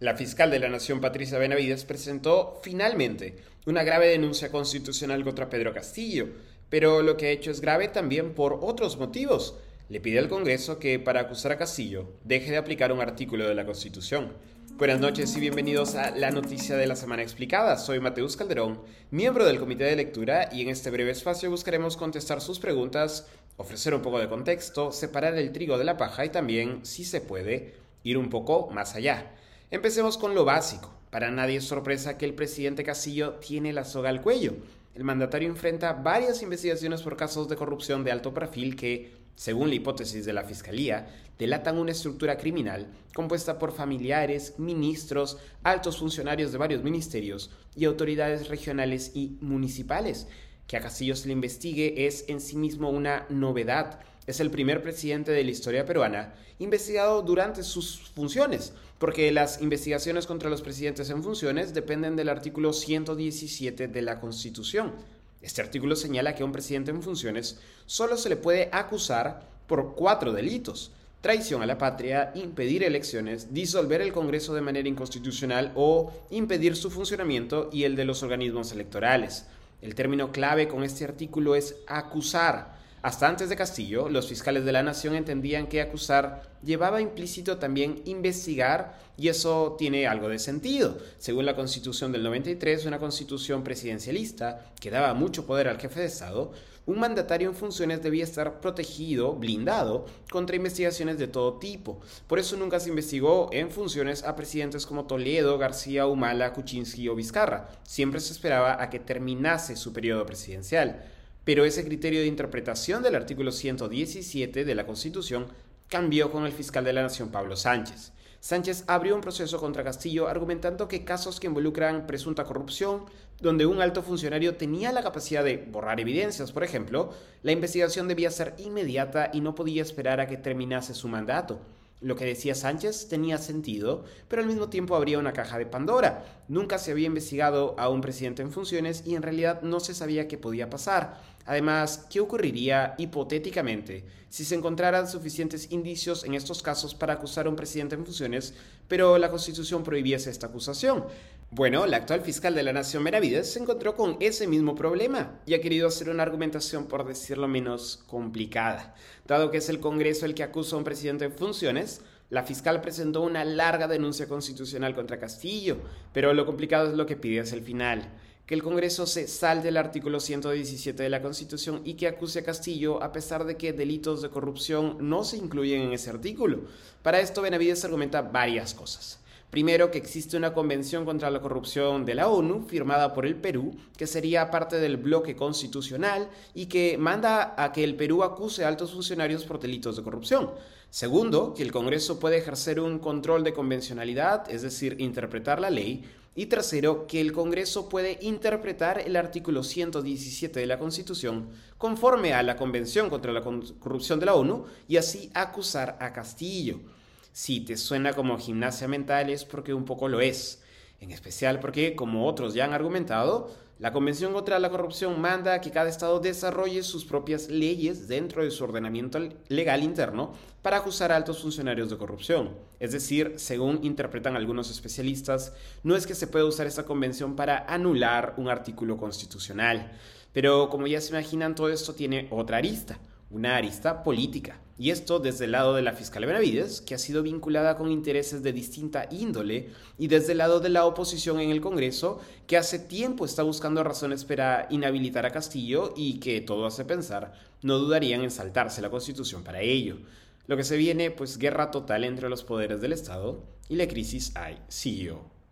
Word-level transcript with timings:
La 0.00 0.16
fiscal 0.16 0.50
de 0.50 0.58
la 0.58 0.70
Nación, 0.70 1.02
Patricia 1.02 1.36
Benavides, 1.36 1.84
presentó 1.84 2.58
finalmente 2.62 3.36
una 3.66 3.82
grave 3.82 4.08
denuncia 4.08 4.50
constitucional 4.50 5.22
contra 5.22 5.50
Pedro 5.50 5.74
Castillo, 5.74 6.26
pero 6.70 7.02
lo 7.02 7.18
que 7.18 7.26
ha 7.26 7.30
hecho 7.30 7.50
es 7.50 7.60
grave 7.60 7.88
también 7.88 8.32
por 8.32 8.60
otros 8.62 8.96
motivos. 8.96 9.56
Le 9.90 10.00
pide 10.00 10.18
al 10.18 10.30
Congreso 10.30 10.78
que, 10.78 10.98
para 10.98 11.20
acusar 11.20 11.52
a 11.52 11.58
Castillo, 11.58 12.14
deje 12.24 12.50
de 12.50 12.56
aplicar 12.56 12.92
un 12.92 13.02
artículo 13.02 13.46
de 13.46 13.54
la 13.54 13.66
Constitución. 13.66 14.32
Buenas 14.78 15.00
noches 15.00 15.36
y 15.36 15.40
bienvenidos 15.40 15.94
a 15.96 16.12
la 16.12 16.30
noticia 16.30 16.78
de 16.78 16.86
la 16.86 16.96
semana 16.96 17.20
explicada. 17.20 17.76
Soy 17.76 18.00
Mateus 18.00 18.38
Calderón, 18.38 18.80
miembro 19.10 19.44
del 19.44 19.58
Comité 19.58 19.84
de 19.84 19.96
Lectura, 19.96 20.48
y 20.50 20.62
en 20.62 20.70
este 20.70 20.88
breve 20.88 21.10
espacio 21.10 21.50
buscaremos 21.50 21.98
contestar 21.98 22.40
sus 22.40 22.58
preguntas, 22.58 23.28
ofrecer 23.58 23.92
un 23.92 24.00
poco 24.00 24.18
de 24.18 24.30
contexto, 24.30 24.92
separar 24.92 25.36
el 25.36 25.52
trigo 25.52 25.76
de 25.76 25.84
la 25.84 25.98
paja 25.98 26.24
y 26.24 26.30
también, 26.30 26.86
si 26.86 27.04
se 27.04 27.20
puede, 27.20 27.74
ir 28.02 28.16
un 28.16 28.30
poco 28.30 28.70
más 28.70 28.94
allá. 28.94 29.34
Empecemos 29.72 30.18
con 30.18 30.34
lo 30.34 30.44
básico. 30.44 30.92
Para 31.10 31.30
nadie 31.30 31.58
es 31.58 31.64
sorpresa 31.64 32.18
que 32.18 32.24
el 32.24 32.34
presidente 32.34 32.82
Castillo 32.82 33.34
tiene 33.34 33.72
la 33.72 33.84
soga 33.84 34.08
al 34.08 34.20
cuello. 34.20 34.54
El 34.96 35.04
mandatario 35.04 35.48
enfrenta 35.48 35.92
varias 35.92 36.42
investigaciones 36.42 37.02
por 37.02 37.16
casos 37.16 37.48
de 37.48 37.54
corrupción 37.54 38.02
de 38.02 38.10
alto 38.10 38.34
perfil 38.34 38.74
que, 38.74 39.12
según 39.36 39.68
la 39.68 39.76
hipótesis 39.76 40.24
de 40.24 40.32
la 40.32 40.42
Fiscalía, 40.42 41.06
delatan 41.38 41.78
una 41.78 41.92
estructura 41.92 42.36
criminal 42.36 42.88
compuesta 43.14 43.60
por 43.60 43.72
familiares, 43.72 44.54
ministros, 44.58 45.38
altos 45.62 45.98
funcionarios 45.98 46.50
de 46.50 46.58
varios 46.58 46.82
ministerios 46.82 47.52
y 47.76 47.84
autoridades 47.84 48.48
regionales 48.48 49.12
y 49.14 49.38
municipales. 49.40 50.26
Que 50.66 50.78
a 50.78 50.80
Castillo 50.80 51.14
se 51.14 51.28
le 51.28 51.34
investigue 51.34 52.08
es 52.08 52.24
en 52.28 52.40
sí 52.40 52.56
mismo 52.56 52.90
una 52.90 53.24
novedad 53.28 54.00
es 54.30 54.40
el 54.40 54.50
primer 54.50 54.82
presidente 54.82 55.32
de 55.32 55.44
la 55.44 55.50
historia 55.50 55.84
peruana 55.84 56.34
investigado 56.60 57.22
durante 57.22 57.62
sus 57.62 58.10
funciones, 58.14 58.74
porque 58.98 59.32
las 59.32 59.62
investigaciones 59.62 60.26
contra 60.26 60.50
los 60.50 60.60
presidentes 60.60 61.08
en 61.10 61.22
funciones 61.22 61.74
dependen 61.74 62.16
del 62.16 62.28
artículo 62.28 62.72
117 62.72 63.88
de 63.88 64.02
la 64.02 64.20
Constitución. 64.20 64.92
Este 65.40 65.62
artículo 65.62 65.96
señala 65.96 66.34
que 66.34 66.42
a 66.42 66.46
un 66.46 66.52
presidente 66.52 66.90
en 66.90 67.02
funciones 67.02 67.58
solo 67.86 68.18
se 68.18 68.28
le 68.28 68.36
puede 68.36 68.68
acusar 68.72 69.48
por 69.66 69.94
cuatro 69.94 70.32
delitos. 70.32 70.92
Traición 71.22 71.62
a 71.62 71.66
la 71.66 71.78
patria, 71.78 72.30
impedir 72.34 72.84
elecciones, 72.84 73.52
disolver 73.52 74.02
el 74.02 74.12
Congreso 74.12 74.54
de 74.54 74.60
manera 74.60 74.88
inconstitucional 74.88 75.72
o 75.74 76.12
impedir 76.30 76.76
su 76.76 76.90
funcionamiento 76.90 77.70
y 77.72 77.84
el 77.84 77.96
de 77.96 78.04
los 78.04 78.22
organismos 78.22 78.72
electorales. 78.72 79.46
El 79.80 79.94
término 79.94 80.30
clave 80.30 80.68
con 80.68 80.82
este 80.82 81.04
artículo 81.04 81.54
es 81.54 81.76
acusar 81.86 82.79
hasta 83.02 83.28
antes 83.28 83.48
de 83.48 83.56
Castillo, 83.56 84.10
los 84.10 84.28
fiscales 84.28 84.64
de 84.66 84.72
la 84.72 84.82
nación 84.82 85.14
entendían 85.14 85.68
que 85.68 85.80
acusar 85.80 86.42
llevaba 86.62 87.00
implícito 87.00 87.56
también 87.56 88.02
investigar 88.04 88.98
y 89.16 89.28
eso 89.28 89.76
tiene 89.78 90.06
algo 90.06 90.28
de 90.28 90.38
sentido. 90.38 90.98
Según 91.16 91.46
la 91.46 91.56
Constitución 91.56 92.12
del 92.12 92.22
93, 92.22 92.84
una 92.84 92.98
constitución 92.98 93.64
presidencialista 93.64 94.66
que 94.78 94.90
daba 94.90 95.14
mucho 95.14 95.46
poder 95.46 95.68
al 95.68 95.80
jefe 95.80 96.00
de 96.00 96.06
Estado, 96.06 96.52
un 96.84 96.98
mandatario 96.98 97.48
en 97.48 97.54
funciones 97.54 98.02
debía 98.02 98.24
estar 98.24 98.60
protegido, 98.60 99.34
blindado, 99.34 100.04
contra 100.30 100.56
investigaciones 100.56 101.18
de 101.18 101.28
todo 101.28 101.58
tipo. 101.58 102.00
Por 102.26 102.38
eso 102.38 102.56
nunca 102.56 102.80
se 102.80 102.90
investigó 102.90 103.48
en 103.52 103.70
funciones 103.70 104.24
a 104.24 104.36
presidentes 104.36 104.84
como 104.84 105.06
Toledo, 105.06 105.56
García, 105.56 106.06
Humala, 106.06 106.52
Kuczynski 106.52 107.08
o 107.08 107.14
Vizcarra. 107.14 107.68
Siempre 107.84 108.20
se 108.20 108.32
esperaba 108.32 108.82
a 108.82 108.90
que 108.90 108.98
terminase 108.98 109.76
su 109.76 109.92
periodo 109.94 110.26
presidencial 110.26 111.02
pero 111.44 111.64
ese 111.64 111.84
criterio 111.84 112.20
de 112.20 112.26
interpretación 112.26 113.02
del 113.02 113.14
artículo 113.14 113.52
117 113.52 114.64
de 114.64 114.74
la 114.74 114.86
Constitución 114.86 115.46
cambió 115.88 116.30
con 116.30 116.46
el 116.46 116.52
fiscal 116.52 116.84
de 116.84 116.92
la 116.92 117.02
Nación 117.02 117.30
Pablo 117.30 117.56
Sánchez. 117.56 118.12
Sánchez 118.40 118.84
abrió 118.86 119.14
un 119.14 119.20
proceso 119.20 119.60
contra 119.60 119.84
Castillo 119.84 120.26
argumentando 120.26 120.88
que 120.88 121.04
casos 121.04 121.40
que 121.40 121.46
involucran 121.46 122.06
presunta 122.06 122.44
corrupción, 122.44 123.04
donde 123.38 123.66
un 123.66 123.82
alto 123.82 124.02
funcionario 124.02 124.56
tenía 124.56 124.92
la 124.92 125.02
capacidad 125.02 125.44
de 125.44 125.58
borrar 125.58 126.00
evidencias, 126.00 126.50
por 126.50 126.64
ejemplo, 126.64 127.12
la 127.42 127.52
investigación 127.52 128.08
debía 128.08 128.30
ser 128.30 128.54
inmediata 128.56 129.30
y 129.34 129.42
no 129.42 129.54
podía 129.54 129.82
esperar 129.82 130.20
a 130.20 130.26
que 130.26 130.38
terminase 130.38 130.94
su 130.94 131.06
mandato. 131.08 131.60
Lo 132.00 132.16
que 132.16 132.24
decía 132.24 132.54
Sánchez 132.54 133.08
tenía 133.08 133.36
sentido, 133.36 134.04
pero 134.26 134.40
al 134.40 134.48
mismo 134.48 134.70
tiempo 134.70 134.96
habría 134.96 135.18
una 135.18 135.34
caja 135.34 135.58
de 135.58 135.66
Pandora. 135.66 136.24
Nunca 136.48 136.78
se 136.78 136.92
había 136.92 137.06
investigado 137.06 137.74
a 137.78 137.90
un 137.90 138.00
presidente 138.00 138.40
en 138.40 138.52
funciones 138.52 139.02
y 139.06 139.16
en 139.16 139.22
realidad 139.22 139.60
no 139.60 139.80
se 139.80 139.92
sabía 139.92 140.26
qué 140.26 140.38
podía 140.38 140.70
pasar. 140.70 141.20
Además, 141.44 142.06
¿qué 142.08 142.20
ocurriría 142.20 142.94
hipotéticamente 142.96 144.04
si 144.30 144.46
se 144.46 144.54
encontraran 144.54 145.08
suficientes 145.08 145.70
indicios 145.72 146.24
en 146.24 146.34
estos 146.34 146.62
casos 146.62 146.94
para 146.94 147.14
acusar 147.14 147.46
a 147.46 147.50
un 147.50 147.56
presidente 147.56 147.96
en 147.96 148.04
funciones, 148.06 148.54
pero 148.88 149.18
la 149.18 149.30
Constitución 149.30 149.82
prohibiese 149.82 150.30
esta 150.30 150.46
acusación? 150.46 151.04
Bueno, 151.52 151.84
la 151.86 151.96
actual 151.96 152.20
fiscal 152.20 152.54
de 152.54 152.62
la 152.62 152.72
Nación 152.72 153.02
Meravides 153.02 153.52
se 153.52 153.58
encontró 153.58 153.96
con 153.96 154.16
ese 154.20 154.46
mismo 154.46 154.76
problema 154.76 155.40
y 155.46 155.54
ha 155.54 155.60
querido 155.60 155.88
hacer 155.88 156.08
una 156.08 156.22
argumentación, 156.22 156.86
por 156.86 157.04
decirlo 157.04 157.48
menos, 157.48 158.04
complicada. 158.06 158.94
Dado 159.26 159.50
que 159.50 159.56
es 159.56 159.68
el 159.68 159.80
Congreso 159.80 160.26
el 160.26 160.36
que 160.36 160.44
acusa 160.44 160.76
a 160.76 160.78
un 160.78 160.84
presidente 160.84 161.24
en 161.24 161.32
funciones, 161.32 162.02
la 162.28 162.44
fiscal 162.44 162.80
presentó 162.80 163.22
una 163.22 163.44
larga 163.44 163.88
denuncia 163.88 164.28
constitucional 164.28 164.94
contra 164.94 165.18
Castillo, 165.18 165.78
pero 166.12 166.32
lo 166.34 166.46
complicado 166.46 166.88
es 166.88 166.94
lo 166.94 167.04
que 167.04 167.16
pide 167.16 167.40
hacia 167.40 167.56
el 167.56 167.64
final 167.64 168.08
que 168.50 168.56
el 168.56 168.64
Congreso 168.64 169.06
se 169.06 169.28
salde 169.28 169.66
del 169.66 169.76
artículo 169.76 170.18
117 170.18 171.04
de 171.04 171.08
la 171.08 171.22
Constitución 171.22 171.82
y 171.84 171.94
que 171.94 172.08
acuse 172.08 172.40
a 172.40 172.44
Castillo 172.44 173.00
a 173.00 173.12
pesar 173.12 173.44
de 173.44 173.56
que 173.56 173.72
delitos 173.72 174.22
de 174.22 174.30
corrupción 174.30 174.96
no 174.98 175.22
se 175.22 175.36
incluyen 175.36 175.82
en 175.82 175.92
ese 175.92 176.10
artículo. 176.10 176.62
Para 177.04 177.20
esto 177.20 177.42
Benavides 177.42 177.84
argumenta 177.84 178.22
varias 178.22 178.74
cosas. 178.74 179.19
Primero, 179.50 179.90
que 179.90 179.98
existe 179.98 180.36
una 180.36 180.54
convención 180.54 181.04
contra 181.04 181.28
la 181.28 181.40
corrupción 181.40 182.04
de 182.04 182.14
la 182.14 182.28
ONU 182.28 182.66
firmada 182.68 183.12
por 183.12 183.26
el 183.26 183.34
Perú, 183.34 183.74
que 183.96 184.06
sería 184.06 184.48
parte 184.48 184.78
del 184.78 184.96
bloque 184.96 185.34
constitucional 185.34 186.30
y 186.54 186.66
que 186.66 186.96
manda 186.96 187.54
a 187.56 187.72
que 187.72 187.82
el 187.82 187.96
Perú 187.96 188.22
acuse 188.22 188.64
a 188.64 188.68
altos 188.68 188.92
funcionarios 188.92 189.44
por 189.44 189.58
delitos 189.58 189.96
de 189.96 190.04
corrupción. 190.04 190.50
Segundo, 190.88 191.52
que 191.52 191.64
el 191.64 191.72
Congreso 191.72 192.20
puede 192.20 192.38
ejercer 192.38 192.78
un 192.78 193.00
control 193.00 193.42
de 193.42 193.52
convencionalidad, 193.52 194.48
es 194.48 194.62
decir, 194.62 195.00
interpretar 195.00 195.60
la 195.60 195.70
ley, 195.70 196.04
y 196.36 196.46
tercero, 196.46 197.08
que 197.08 197.20
el 197.20 197.32
Congreso 197.32 197.88
puede 197.88 198.18
interpretar 198.22 199.00
el 199.00 199.16
artículo 199.16 199.64
117 199.64 200.60
de 200.60 200.66
la 200.66 200.78
Constitución 200.78 201.48
conforme 201.76 202.34
a 202.34 202.44
la 202.44 202.56
Convención 202.56 203.10
contra 203.10 203.32
la 203.32 203.42
Corrupción 203.42 204.20
de 204.20 204.26
la 204.26 204.34
ONU 204.34 204.64
y 204.86 204.96
así 204.96 205.28
acusar 205.34 205.98
a 206.00 206.12
Castillo. 206.12 206.78
Si 207.32 207.60
te 207.60 207.76
suena 207.76 208.12
como 208.12 208.38
gimnasia 208.38 208.88
mental 208.88 209.30
es 209.30 209.44
porque 209.44 209.72
un 209.72 209.84
poco 209.84 210.08
lo 210.08 210.20
es, 210.20 210.62
en 211.00 211.12
especial 211.12 211.60
porque, 211.60 211.94
como 211.94 212.26
otros 212.26 212.54
ya 212.54 212.64
han 212.64 212.72
argumentado, 212.72 213.50
la 213.78 213.92
Convención 213.92 214.34
contra 214.34 214.58
la 214.58 214.68
Corrupción 214.68 215.18
manda 215.20 215.60
que 215.62 215.70
cada 215.70 215.88
Estado 215.88 216.20
desarrolle 216.20 216.82
sus 216.82 217.06
propias 217.06 217.48
leyes 217.48 218.08
dentro 218.08 218.44
de 218.44 218.50
su 218.50 218.62
ordenamiento 218.62 219.18
legal 219.48 219.82
interno 219.82 220.34
para 220.60 220.76
acusar 220.76 221.12
a 221.12 221.16
altos 221.16 221.40
funcionarios 221.40 221.88
de 221.88 221.96
corrupción. 221.96 222.50
Es 222.78 222.92
decir, 222.92 223.34
según 223.36 223.80
interpretan 223.82 224.36
algunos 224.36 224.70
especialistas, 224.70 225.54
no 225.82 225.96
es 225.96 226.06
que 226.06 226.14
se 226.14 226.26
pueda 226.26 226.44
usar 226.44 226.66
esta 226.66 226.84
convención 226.84 227.36
para 227.36 227.64
anular 227.72 228.34
un 228.36 228.50
artículo 228.50 228.98
constitucional. 228.98 229.92
Pero 230.34 230.68
como 230.68 230.86
ya 230.86 231.00
se 231.00 231.10
imaginan, 231.10 231.54
todo 231.54 231.70
esto 231.70 231.94
tiene 231.94 232.28
otra 232.30 232.58
arista 232.58 232.98
una 233.30 233.56
arista 233.56 234.02
política. 234.02 234.58
Y 234.80 234.92
esto 234.92 235.18
desde 235.18 235.44
el 235.44 235.52
lado 235.52 235.74
de 235.74 235.82
la 235.82 235.92
fiscal 235.92 236.24
Benavides, 236.24 236.80
que 236.80 236.94
ha 236.94 236.98
sido 236.98 237.22
vinculada 237.22 237.76
con 237.76 237.92
intereses 237.92 238.42
de 238.42 238.54
distinta 238.54 239.06
índole, 239.10 239.68
y 239.98 240.08
desde 240.08 240.32
el 240.32 240.38
lado 240.38 240.58
de 240.58 240.70
la 240.70 240.86
oposición 240.86 241.38
en 241.38 241.50
el 241.50 241.60
Congreso, 241.60 242.18
que 242.46 242.56
hace 242.56 242.78
tiempo 242.78 243.26
está 243.26 243.42
buscando 243.42 243.84
razones 243.84 244.24
para 244.24 244.68
inhabilitar 244.70 245.26
a 245.26 245.32
Castillo 245.32 245.92
y 245.98 246.18
que 246.18 246.40
todo 246.40 246.64
hace 246.64 246.86
pensar 246.86 247.34
no 247.60 247.76
dudarían 247.76 248.22
en 248.22 248.30
saltarse 248.30 248.80
la 248.80 248.88
Constitución 248.88 249.44
para 249.44 249.60
ello. 249.60 249.98
Lo 250.46 250.56
que 250.56 250.64
se 250.64 250.78
viene, 250.78 251.10
pues 251.10 251.36
guerra 251.36 251.70
total 251.70 252.04
entre 252.04 252.30
los 252.30 252.42
poderes 252.42 252.80
del 252.80 252.94
Estado 252.94 253.44
y 253.68 253.76
la 253.76 253.86
crisis 253.86 254.34
hay 254.34 254.58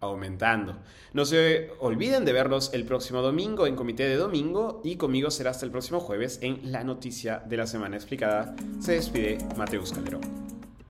aumentando. 0.01 0.77
No 1.13 1.25
se 1.25 1.71
olviden 1.81 2.25
de 2.25 2.33
verlos 2.33 2.71
el 2.73 2.85
próximo 2.85 3.23
domingo 3.23 3.67
en 3.67 3.77
Comité 3.77 4.05
de 4.05 4.17
Domingo 4.17 4.81
y 4.85 4.97
conmigo 4.97 5.31
será 5.31 5.51
hasta 5.51 5.67
el 5.67 5.73
próximo 5.73 6.01
jueves 6.01 6.39
en 6.43 6.73
La 6.73 6.85
Noticia 6.85 7.43
de 7.47 7.57
la 7.57 7.67
Semana 7.67 7.97
Explicada. 7.97 8.55
Se 8.81 8.93
despide 8.93 9.39
Mateus 9.57 9.93
Calderón. 9.93 10.48